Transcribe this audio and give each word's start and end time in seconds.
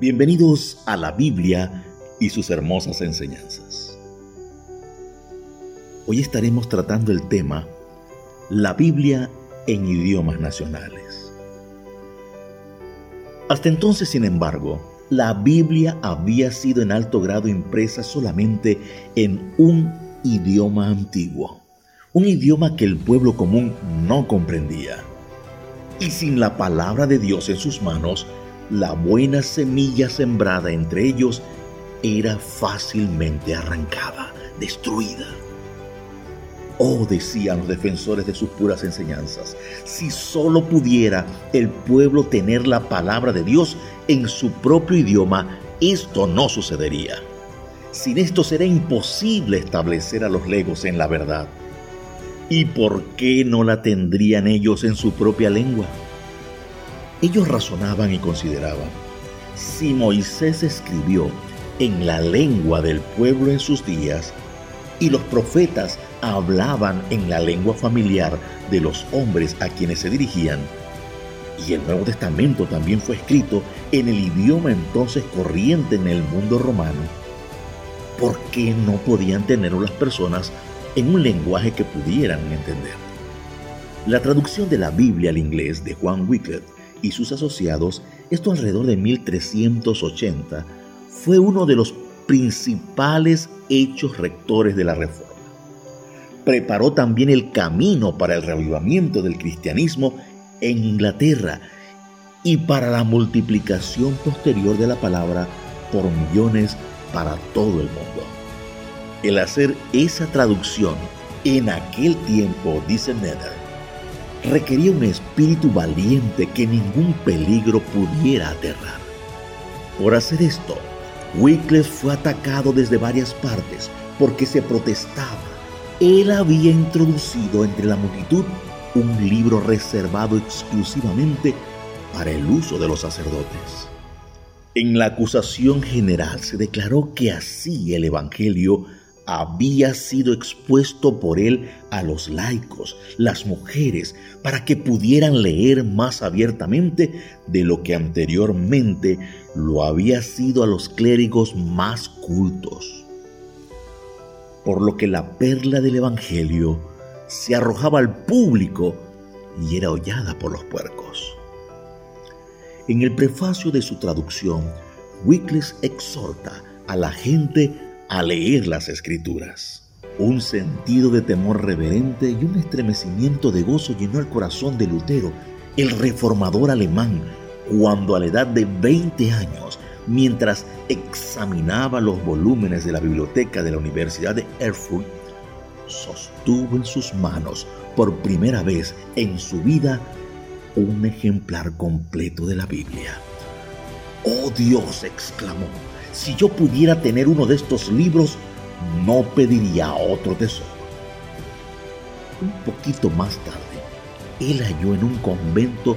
Bienvenidos 0.00 0.78
a 0.86 0.96
la 0.96 1.10
Biblia 1.10 1.84
y 2.20 2.28
sus 2.28 2.50
hermosas 2.50 3.00
enseñanzas. 3.00 3.98
Hoy 6.06 6.20
estaremos 6.20 6.68
tratando 6.68 7.10
el 7.10 7.26
tema 7.26 7.66
La 8.48 8.74
Biblia 8.74 9.28
en 9.66 9.88
idiomas 9.88 10.38
nacionales. 10.38 11.32
Hasta 13.48 13.68
entonces, 13.68 14.08
sin 14.08 14.24
embargo, 14.24 14.80
la 15.10 15.34
Biblia 15.34 15.98
había 16.02 16.52
sido 16.52 16.80
en 16.80 16.92
alto 16.92 17.20
grado 17.20 17.48
impresa 17.48 18.04
solamente 18.04 18.78
en 19.16 19.52
un 19.58 19.92
idioma 20.22 20.86
antiguo, 20.86 21.60
un 22.12 22.28
idioma 22.28 22.76
que 22.76 22.84
el 22.84 22.98
pueblo 22.98 23.36
común 23.36 23.74
no 24.06 24.28
comprendía. 24.28 24.98
Y 25.98 26.12
sin 26.12 26.38
la 26.38 26.56
palabra 26.56 27.08
de 27.08 27.18
Dios 27.18 27.48
en 27.48 27.56
sus 27.56 27.82
manos, 27.82 28.28
la 28.70 28.92
buena 28.92 29.42
semilla 29.42 30.10
sembrada 30.10 30.70
entre 30.70 31.06
ellos 31.06 31.42
era 32.02 32.38
fácilmente 32.38 33.54
arrancada, 33.54 34.32
destruida. 34.60 35.26
Oh, 36.78 37.06
decían 37.08 37.58
los 37.58 37.68
defensores 37.68 38.24
de 38.26 38.34
sus 38.34 38.50
puras 38.50 38.84
enseñanzas, 38.84 39.56
si 39.84 40.10
solo 40.10 40.62
pudiera 40.64 41.26
el 41.52 41.68
pueblo 41.68 42.24
tener 42.24 42.68
la 42.68 42.88
palabra 42.88 43.32
de 43.32 43.42
Dios 43.42 43.76
en 44.06 44.28
su 44.28 44.52
propio 44.52 44.96
idioma, 44.96 45.58
esto 45.80 46.26
no 46.26 46.48
sucedería. 46.48 47.16
Sin 47.90 48.18
esto 48.18 48.44
será 48.44 48.64
imposible 48.64 49.58
establecer 49.58 50.22
a 50.22 50.28
los 50.28 50.46
legos 50.46 50.84
en 50.84 50.98
la 50.98 51.08
verdad. 51.08 51.48
¿Y 52.48 52.66
por 52.66 53.02
qué 53.16 53.44
no 53.44 53.64
la 53.64 53.82
tendrían 53.82 54.46
ellos 54.46 54.84
en 54.84 54.94
su 54.94 55.12
propia 55.12 55.50
lengua? 55.50 55.86
Ellos 57.20 57.48
razonaban 57.48 58.12
y 58.12 58.18
consideraban, 58.18 58.88
si 59.56 59.92
Moisés 59.92 60.62
escribió 60.62 61.28
en 61.80 62.06
la 62.06 62.20
lengua 62.20 62.80
del 62.80 63.00
pueblo 63.00 63.50
en 63.50 63.58
sus 63.58 63.84
días, 63.84 64.32
y 65.00 65.10
los 65.10 65.22
profetas 65.22 65.98
hablaban 66.22 67.02
en 67.10 67.28
la 67.28 67.40
lengua 67.40 67.74
familiar 67.74 68.38
de 68.70 68.80
los 68.80 69.04
hombres 69.10 69.56
a 69.58 69.68
quienes 69.68 69.98
se 69.98 70.10
dirigían, 70.10 70.60
y 71.66 71.72
el 71.72 71.84
Nuevo 71.86 72.04
Testamento 72.04 72.66
también 72.66 73.00
fue 73.00 73.16
escrito 73.16 73.64
en 73.90 74.06
el 74.08 74.20
idioma 74.20 74.70
entonces 74.70 75.24
corriente 75.34 75.96
en 75.96 76.06
el 76.06 76.22
mundo 76.22 76.60
romano, 76.60 77.00
¿por 78.20 78.38
qué 78.52 78.72
no 78.86 78.92
podían 78.98 79.44
tenerlo 79.44 79.80
las 79.80 79.90
personas 79.90 80.52
en 80.94 81.12
un 81.12 81.24
lenguaje 81.24 81.72
que 81.72 81.84
pudieran 81.84 82.40
entender? 82.52 82.94
La 84.06 84.20
traducción 84.20 84.68
de 84.68 84.78
la 84.78 84.90
Biblia 84.90 85.30
al 85.30 85.38
inglés 85.38 85.82
de 85.82 85.94
Juan 85.94 86.28
Wycliffe 86.28 86.77
y 87.02 87.12
sus 87.12 87.32
asociados, 87.32 88.02
esto 88.30 88.50
alrededor 88.50 88.86
de 88.86 88.96
1380, 88.96 90.64
fue 91.08 91.38
uno 91.38 91.66
de 91.66 91.76
los 91.76 91.94
principales 92.26 93.48
hechos 93.68 94.18
rectores 94.18 94.76
de 94.76 94.84
la 94.84 94.94
Reforma. 94.94 95.32
Preparó 96.44 96.92
también 96.92 97.30
el 97.30 97.50
camino 97.50 98.16
para 98.16 98.34
el 98.34 98.42
reavivamiento 98.42 99.22
del 99.22 99.38
cristianismo 99.38 100.14
en 100.60 100.84
Inglaterra 100.84 101.60
y 102.42 102.56
para 102.56 102.90
la 102.90 103.04
multiplicación 103.04 104.14
posterior 104.24 104.76
de 104.78 104.86
la 104.86 104.96
palabra 104.96 105.46
por 105.92 106.04
millones 106.10 106.76
para 107.12 107.36
todo 107.54 107.80
el 107.80 107.86
mundo. 107.86 108.22
El 109.22 109.38
hacer 109.38 109.74
esa 109.92 110.26
traducción 110.26 110.94
en 111.44 111.68
aquel 111.68 112.16
tiempo, 112.26 112.82
dice 112.86 113.14
Nether, 113.14 113.67
requería 114.44 114.92
un 114.92 115.04
espíritu 115.04 115.70
valiente 115.72 116.46
que 116.46 116.66
ningún 116.66 117.12
peligro 117.24 117.80
pudiera 117.80 118.50
aterrar. 118.50 119.00
Por 119.98 120.14
hacer 120.14 120.42
esto, 120.42 120.78
Wycliffe 121.36 121.90
fue 121.90 122.12
atacado 122.12 122.72
desde 122.72 122.96
varias 122.96 123.34
partes 123.34 123.90
porque 124.18 124.46
se 124.46 124.62
protestaba. 124.62 125.38
Él 126.00 126.30
había 126.30 126.70
introducido 126.70 127.64
entre 127.64 127.86
la 127.86 127.96
multitud 127.96 128.44
un 128.94 129.28
libro 129.28 129.60
reservado 129.60 130.36
exclusivamente 130.36 131.54
para 132.12 132.30
el 132.30 132.46
uso 132.46 132.78
de 132.78 132.88
los 132.88 133.00
sacerdotes. 133.00 133.88
En 134.74 134.98
la 134.98 135.06
acusación 135.06 135.82
general 135.82 136.40
se 136.40 136.56
declaró 136.56 137.12
que 137.14 137.32
así 137.32 137.94
el 137.94 138.04
Evangelio 138.04 138.86
había 139.28 139.92
sido 139.92 140.32
expuesto 140.32 141.20
por 141.20 141.38
él 141.38 141.68
a 141.90 142.02
los 142.02 142.30
laicos, 142.30 142.96
las 143.18 143.44
mujeres, 143.44 144.14
para 144.42 144.64
que 144.64 144.74
pudieran 144.74 145.42
leer 145.42 145.84
más 145.84 146.22
abiertamente 146.22 147.22
de 147.46 147.62
lo 147.62 147.82
que 147.82 147.94
anteriormente 147.94 149.18
lo 149.54 149.84
había 149.84 150.22
sido 150.22 150.62
a 150.62 150.66
los 150.66 150.88
clérigos 150.88 151.54
más 151.54 152.08
cultos. 152.08 153.04
Por 154.64 154.80
lo 154.80 154.96
que 154.96 155.06
la 155.06 155.36
perla 155.36 155.82
del 155.82 155.96
Evangelio 155.96 156.80
se 157.26 157.54
arrojaba 157.54 157.98
al 157.98 158.24
público 158.24 158.96
y 159.60 159.76
era 159.76 159.90
hollada 159.90 160.38
por 160.38 160.52
los 160.52 160.64
puercos. 160.64 161.36
En 162.88 163.02
el 163.02 163.14
prefacio 163.14 163.70
de 163.70 163.82
su 163.82 163.96
traducción, 163.96 164.64
Wycliffe 165.26 165.74
exhorta 165.82 166.64
a 166.86 166.96
la 166.96 167.10
gente 167.10 167.87
a 168.08 168.22
leer 168.22 168.66
las 168.66 168.88
escrituras. 168.88 169.82
Un 170.18 170.40
sentido 170.40 171.10
de 171.10 171.20
temor 171.20 171.64
reverente 171.64 172.30
y 172.30 172.44
un 172.44 172.56
estremecimiento 172.56 173.52
de 173.52 173.62
gozo 173.62 173.96
llenó 173.96 174.18
el 174.18 174.28
corazón 174.28 174.78
de 174.78 174.86
Lutero, 174.86 175.32
el 175.76 175.90
reformador 175.90 176.70
alemán, 176.70 177.22
cuando 177.70 178.16
a 178.16 178.20
la 178.20 178.26
edad 178.26 178.46
de 178.46 178.64
20 178.64 179.30
años, 179.32 179.78
mientras 180.06 180.64
examinaba 180.88 182.00
los 182.00 182.24
volúmenes 182.24 182.84
de 182.84 182.92
la 182.92 183.00
biblioteca 183.00 183.62
de 183.62 183.72
la 183.72 183.78
Universidad 183.78 184.34
de 184.34 184.46
Erfurt, 184.58 185.06
sostuvo 185.86 186.76
en 186.76 186.84
sus 186.84 187.14
manos 187.14 187.66
por 187.94 188.14
primera 188.16 188.62
vez 188.62 188.94
en 189.16 189.38
su 189.38 189.62
vida 189.62 190.00
un 190.76 191.04
ejemplar 191.04 191.76
completo 191.76 192.46
de 192.46 192.56
la 192.56 192.66
Biblia. 192.66 193.18
¡Oh 194.24 194.50
Dios! 194.50 195.04
exclamó 195.04 195.66
si 196.12 196.34
yo 196.34 196.48
pudiera 196.48 197.00
tener 197.00 197.28
uno 197.28 197.46
de 197.46 197.56
estos 197.56 197.90
libros, 197.90 198.36
no 199.04 199.22
pediría 199.34 199.92
otro 199.92 200.34
tesoro. 200.34 200.66
Un 202.40 202.50
poquito 202.64 203.10
más 203.10 203.36
tarde, 203.38 203.58
él 204.40 204.62
halló 204.62 204.94
en 204.94 205.04
un 205.04 205.16
convento 205.18 205.96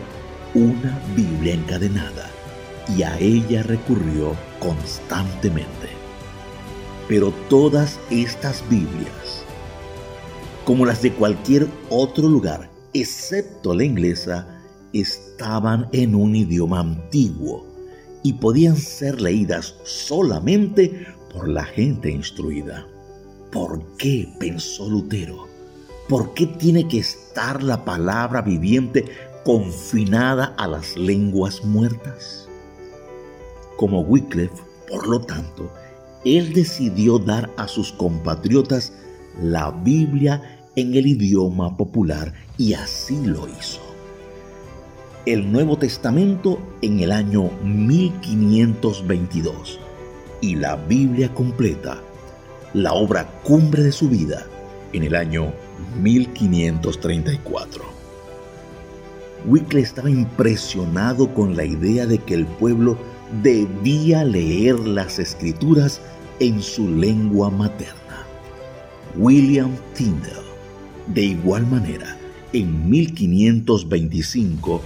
una 0.54 1.00
Biblia 1.16 1.54
encadenada 1.54 2.30
y 2.96 3.04
a 3.04 3.18
ella 3.20 3.64
recurrió 3.64 4.36
constantemente. 4.60 5.90
Pero 7.08 7.32
todas 7.50 8.00
estas 8.10 8.64
Biblias, 8.70 9.44
como 10.66 10.86
las 10.86 11.02
de 11.02 11.14
cualquier 11.14 11.68
otro 11.90 12.28
lugar, 12.28 12.70
excepto 12.94 13.74
la 13.74 13.84
inglesa, 13.84 14.48
estaban 14.94 15.88
en 15.94 16.16
un 16.16 16.36
idioma 16.36 16.80
antiguo 16.80 17.71
y 18.24 18.34
podían 18.34 18.78
ser 18.78 19.22
leídas 19.22 19.76
solamente 19.84 21.08
por 21.32 21.48
la 21.48 21.64
gente 21.64 22.12
instruida. 22.12 22.86
¿Por 23.52 23.82
qué? 23.98 24.30
pensó 24.40 24.90
Lutero. 24.90 25.48
¿Por 26.08 26.34
qué 26.34 26.46
tiene 26.48 26.88
que 26.88 27.00
estar 27.00 27.64
la 27.64 27.86
palabra 27.86 28.42
viviente 28.42 29.06
confinada 29.44 30.54
a 30.58 30.68
las 30.68 30.98
lenguas 30.98 31.64
muertas? 31.64 32.48
Como 33.78 34.02
Wycliffe, 34.02 34.62
por 34.90 35.08
lo 35.08 35.22
tanto, 35.22 35.72
él 36.26 36.54
decidió 36.54 37.18
dar 37.18 37.50
a 37.58 37.68
sus 37.68 37.92
compatriotas 37.94 38.94
la 39.42 39.72
Biblia 39.72 40.60
en 40.76 40.96
el 40.96 41.08
idioma 41.08 41.76
popular 41.78 42.34
y 42.58 42.74
así 42.74 43.26
lo 43.26 43.48
hizo 43.48 43.91
el 45.26 45.52
Nuevo 45.52 45.78
Testamento 45.78 46.60
en 46.82 47.02
el 47.02 47.12
año 47.12 47.52
1522 47.64 49.80
y 50.42 50.56
la 50.56 50.76
Biblia 50.76 51.32
completa, 51.32 52.02
la 52.74 52.94
obra 52.94 53.30
cumbre 53.44 53.84
de 53.84 53.92
su 53.92 54.10
vida, 54.10 54.48
en 54.94 55.04
el 55.04 55.14
año 55.16 55.54
1534. 56.02 57.84
Wycliffe 59.46 59.88
estaba 59.88 60.10
impresionado 60.10 61.32
con 61.34 61.56
la 61.56 61.66
idea 61.66 62.08
de 62.08 62.18
que 62.18 62.34
el 62.34 62.48
pueblo 62.48 62.98
debía 63.44 64.24
leer 64.24 64.80
las 64.80 65.20
escrituras 65.20 66.02
en 66.40 66.64
su 66.64 66.90
lengua 66.90 67.52
materna. 67.52 68.26
William 69.16 69.76
Tyndale, 69.94 70.42
de 71.08 71.22
igual 71.22 71.66
manera, 71.68 72.18
en 72.54 72.90
1525, 72.90 74.82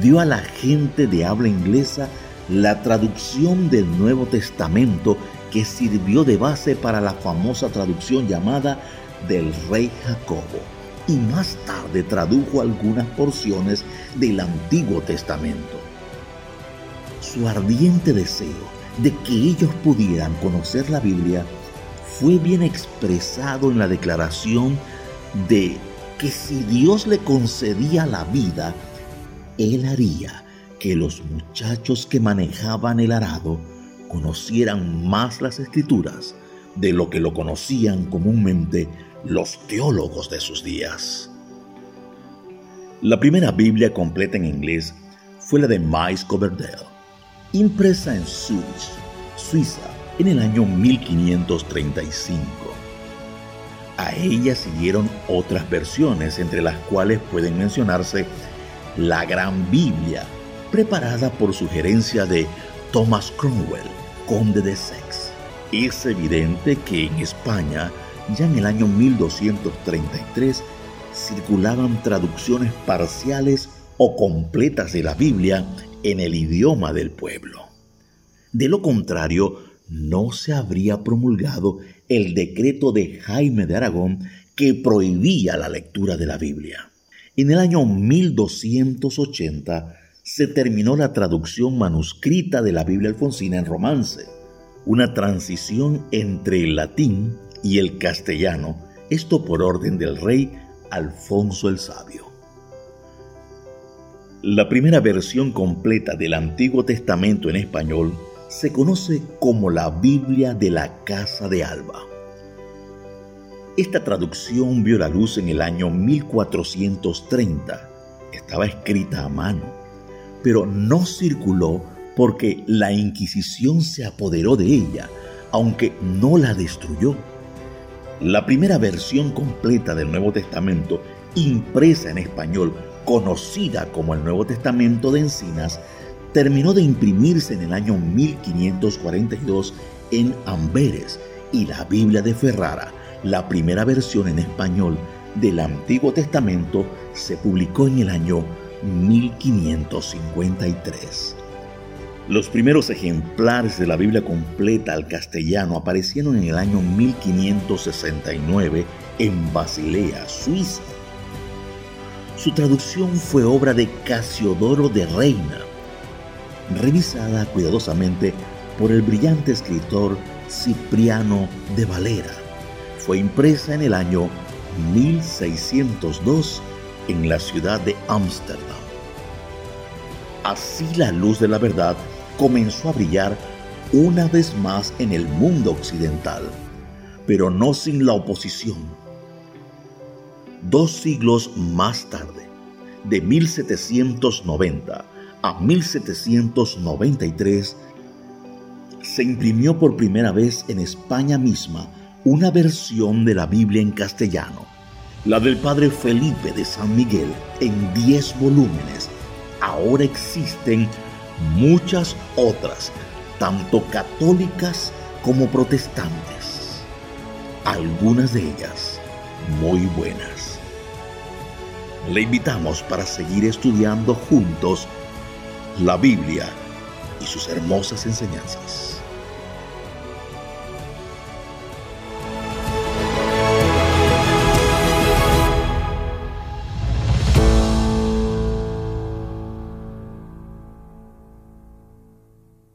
dio 0.00 0.20
a 0.20 0.24
la 0.24 0.38
gente 0.38 1.06
de 1.06 1.24
habla 1.24 1.48
inglesa 1.48 2.08
la 2.48 2.82
traducción 2.82 3.68
del 3.68 3.98
Nuevo 3.98 4.26
Testamento 4.26 5.16
que 5.50 5.64
sirvió 5.64 6.24
de 6.24 6.36
base 6.36 6.76
para 6.76 7.00
la 7.00 7.12
famosa 7.12 7.68
traducción 7.68 8.26
llamada 8.26 8.80
del 9.28 9.52
Rey 9.68 9.90
Jacobo 10.06 10.60
y 11.06 11.16
más 11.16 11.56
tarde 11.66 12.02
tradujo 12.02 12.60
algunas 12.60 13.06
porciones 13.08 13.84
del 14.14 14.40
Antiguo 14.40 15.00
Testamento. 15.00 15.80
su 17.20 17.48
ardiente 17.48 18.12
deseo 18.12 18.78
de 18.98 19.14
que 19.18 19.32
ellos 19.32 19.70
pudieran 19.82 20.32
conocer 20.34 20.88
la 20.88 21.00
Biblia 21.00 21.44
fue 22.18 22.38
bien 22.38 22.62
expresado 22.62 23.70
en 23.70 23.78
la 23.78 23.88
declaración 23.88 24.78
de 25.48 25.76
que 26.18 26.30
si 26.30 26.62
Dios 26.64 27.06
le 27.06 27.18
concedía 27.18 28.06
la 28.06 28.24
vida, 28.24 28.74
Él 29.58 29.86
haría 29.86 30.44
que 30.78 30.94
los 30.94 31.22
muchachos 31.24 32.06
que 32.06 32.20
manejaban 32.20 33.00
el 33.00 33.10
arado 33.12 33.60
conocieran 34.08 35.06
más 35.06 35.42
las 35.42 35.58
escrituras 35.58 36.34
de 36.76 36.92
lo 36.92 37.10
que 37.10 37.18
lo 37.20 37.34
conocían 37.34 38.04
comúnmente 38.06 38.88
los 39.24 39.66
teólogos 39.66 40.30
de 40.30 40.38
sus 40.40 40.62
días. 40.62 41.30
La 43.02 43.18
primera 43.18 43.50
Biblia 43.50 43.92
completa 43.92 44.36
en 44.36 44.44
inglés 44.44 44.94
fue 45.40 45.60
la 45.60 45.66
de 45.66 45.78
Miles 45.78 46.24
Coverdale, 46.24 46.86
impresa 47.52 48.14
en 48.14 48.24
Zurich, 48.24 48.64
Suiza, 49.36 49.80
en 50.18 50.28
el 50.28 50.38
año 50.38 50.64
1535. 50.64 52.42
A 53.96 54.14
ella 54.14 54.54
siguieron 54.54 55.10
otras 55.28 55.68
versiones, 55.68 56.38
entre 56.38 56.62
las 56.62 56.76
cuales 56.86 57.18
pueden 57.32 57.58
mencionarse 57.58 58.26
la 58.96 59.24
Gran 59.24 59.70
Biblia, 59.70 60.24
preparada 60.70 61.30
por 61.30 61.54
sugerencia 61.54 62.26
de 62.26 62.46
Thomas 62.92 63.32
Cromwell, 63.36 63.82
conde 64.26 64.60
de 64.60 64.74
Sex. 64.74 65.32
Es 65.72 66.06
evidente 66.06 66.76
que 66.76 67.06
en 67.06 67.14
España, 67.18 67.90
ya 68.36 68.46
en 68.46 68.58
el 68.58 68.66
año 68.66 68.86
1233, 68.86 70.62
circulaban 71.14 72.02
traducciones 72.02 72.72
parciales 72.86 73.68
o 73.98 74.16
completas 74.16 74.92
de 74.92 75.02
la 75.02 75.14
Biblia 75.14 75.66
en 76.02 76.20
el 76.20 76.34
idioma 76.34 76.92
del 76.92 77.10
pueblo. 77.10 77.66
De 78.52 78.68
lo 78.68 78.80
contrario, 78.80 79.58
no 79.88 80.32
se 80.32 80.52
habría 80.52 81.02
promulgado 81.02 81.78
el 82.08 82.34
decreto 82.34 82.92
de 82.92 83.20
Jaime 83.20 83.66
de 83.66 83.76
Aragón 83.76 84.20
que 84.54 84.74
prohibía 84.74 85.56
la 85.56 85.68
lectura 85.68 86.16
de 86.16 86.26
la 86.26 86.38
Biblia. 86.38 86.90
En 87.38 87.50
el 87.52 87.60
año 87.60 87.84
1280 87.84 89.94
se 90.24 90.48
terminó 90.48 90.96
la 90.96 91.12
traducción 91.12 91.78
manuscrita 91.78 92.62
de 92.62 92.72
la 92.72 92.82
Biblia 92.82 93.10
alfonsina 93.10 93.58
en 93.58 93.64
romance, 93.64 94.24
una 94.86 95.14
transición 95.14 96.04
entre 96.10 96.64
el 96.64 96.74
latín 96.74 97.36
y 97.62 97.78
el 97.78 97.98
castellano, 97.98 98.76
esto 99.08 99.44
por 99.44 99.62
orden 99.62 99.98
del 99.98 100.20
rey 100.20 100.50
Alfonso 100.90 101.68
el 101.68 101.78
Sabio. 101.78 102.26
La 104.42 104.68
primera 104.68 104.98
versión 104.98 105.52
completa 105.52 106.16
del 106.16 106.34
Antiguo 106.34 106.84
Testamento 106.84 107.48
en 107.48 107.54
español 107.54 108.14
se 108.48 108.72
conoce 108.72 109.22
como 109.38 109.70
la 109.70 109.90
Biblia 109.90 110.54
de 110.54 110.70
la 110.70 111.04
Casa 111.04 111.48
de 111.48 111.62
Alba. 111.62 112.17
Esta 113.78 114.02
traducción 114.02 114.82
vio 114.82 114.98
la 114.98 115.08
luz 115.08 115.38
en 115.38 115.48
el 115.48 115.62
año 115.62 115.88
1430. 115.88 117.88
Estaba 118.32 118.66
escrita 118.66 119.22
a 119.22 119.28
mano, 119.28 119.62
pero 120.42 120.66
no 120.66 121.06
circuló 121.06 121.84
porque 122.16 122.64
la 122.66 122.90
Inquisición 122.90 123.82
se 123.82 124.04
apoderó 124.04 124.56
de 124.56 124.66
ella, 124.66 125.08
aunque 125.52 125.92
no 126.02 126.38
la 126.38 126.54
destruyó. 126.54 127.14
La 128.20 128.44
primera 128.44 128.78
versión 128.78 129.30
completa 129.30 129.94
del 129.94 130.10
Nuevo 130.10 130.32
Testamento, 130.32 131.00
impresa 131.36 132.10
en 132.10 132.18
español, 132.18 132.74
conocida 133.04 133.86
como 133.92 134.12
el 134.12 134.24
Nuevo 134.24 134.44
Testamento 134.44 135.12
de 135.12 135.20
Encinas, 135.20 135.78
terminó 136.32 136.74
de 136.74 136.82
imprimirse 136.82 137.54
en 137.54 137.62
el 137.62 137.72
año 137.72 137.96
1542 137.96 139.72
en 140.10 140.34
Amberes 140.46 141.20
y 141.52 141.66
la 141.66 141.84
Biblia 141.84 142.22
de 142.22 142.34
Ferrara, 142.34 142.92
la 143.22 143.48
primera 143.48 143.84
versión 143.84 144.28
en 144.28 144.38
español 144.38 144.96
del 145.34 145.60
Antiguo 145.60 146.12
Testamento, 146.12 146.86
se 147.14 147.36
publicó 147.36 147.86
en 147.86 147.98
el 148.00 148.08
año 148.10 148.44
1553. 148.82 151.36
Los 152.28 152.48
primeros 152.48 152.90
ejemplares 152.90 153.78
de 153.78 153.86
la 153.86 153.96
Biblia 153.96 154.22
completa 154.22 154.92
al 154.92 155.06
castellano 155.08 155.76
aparecieron 155.76 156.36
en 156.36 156.44
el 156.44 156.58
año 156.58 156.82
1569 156.82 158.84
en 159.18 159.52
Basilea, 159.52 160.28
Suiza. 160.28 160.82
Su 162.36 162.52
traducción 162.52 163.16
fue 163.16 163.44
obra 163.44 163.72
de 163.72 163.88
Casiodoro 164.04 164.90
de 164.90 165.06
Reina, 165.06 165.60
revisada 166.80 167.46
cuidadosamente 167.46 168.34
por 168.78 168.92
el 168.92 169.00
brillante 169.02 169.50
escritor 169.52 170.18
Cipriano 170.48 171.48
de 171.76 171.84
Valera. 171.86 172.47
Fue 173.08 173.16
impresa 173.16 173.74
en 173.74 173.80
el 173.80 173.94
año 173.94 174.28
1602 174.92 176.60
en 177.08 177.26
la 177.26 177.40
ciudad 177.40 177.80
de 177.80 177.96
Ámsterdam. 178.06 178.76
Así 180.44 180.84
la 180.94 181.10
luz 181.10 181.40
de 181.40 181.48
la 181.48 181.56
verdad 181.56 181.96
comenzó 182.36 182.90
a 182.90 182.92
brillar 182.92 183.34
una 183.94 184.28
vez 184.28 184.54
más 184.58 184.92
en 184.98 185.12
el 185.12 185.26
mundo 185.26 185.70
occidental, 185.70 186.42
pero 187.26 187.48
no 187.48 187.72
sin 187.72 188.04
la 188.04 188.12
oposición. 188.12 188.76
Dos 190.60 190.92
siglos 190.92 191.52
más 191.56 192.10
tarde, 192.10 192.46
de 193.04 193.22
1790 193.22 195.06
a 195.40 195.60
1793, 195.60 197.74
se 199.00 199.22
imprimió 199.22 199.78
por 199.78 199.96
primera 199.96 200.30
vez 200.30 200.66
en 200.68 200.78
España 200.78 201.38
misma 201.38 201.88
una 202.24 202.50
versión 202.50 203.24
de 203.24 203.34
la 203.34 203.46
Biblia 203.46 203.80
en 203.80 203.92
castellano, 203.92 204.66
la 205.24 205.38
del 205.38 205.56
padre 205.56 205.90
Felipe 205.90 206.52
de 206.52 206.64
San 206.64 206.94
Miguel, 206.96 207.32
en 207.60 207.94
10 207.94 208.40
volúmenes. 208.40 209.08
Ahora 209.60 210.04
existen 210.04 210.88
muchas 211.54 212.16
otras, 212.36 212.90
tanto 213.38 213.84
católicas 213.90 214.92
como 215.22 215.46
protestantes, 215.46 216.82
algunas 217.64 218.32
de 218.32 218.42
ellas 218.42 219.00
muy 219.60 219.86
buenas. 219.96 220.58
Le 222.12 222.22
invitamos 222.22 222.82
para 222.82 223.04
seguir 223.04 223.44
estudiando 223.44 224.14
juntos 224.14 224.88
la 225.80 225.96
Biblia 225.96 226.48
y 227.20 227.26
sus 227.26 227.48
hermosas 227.48 228.06
enseñanzas. 228.06 228.97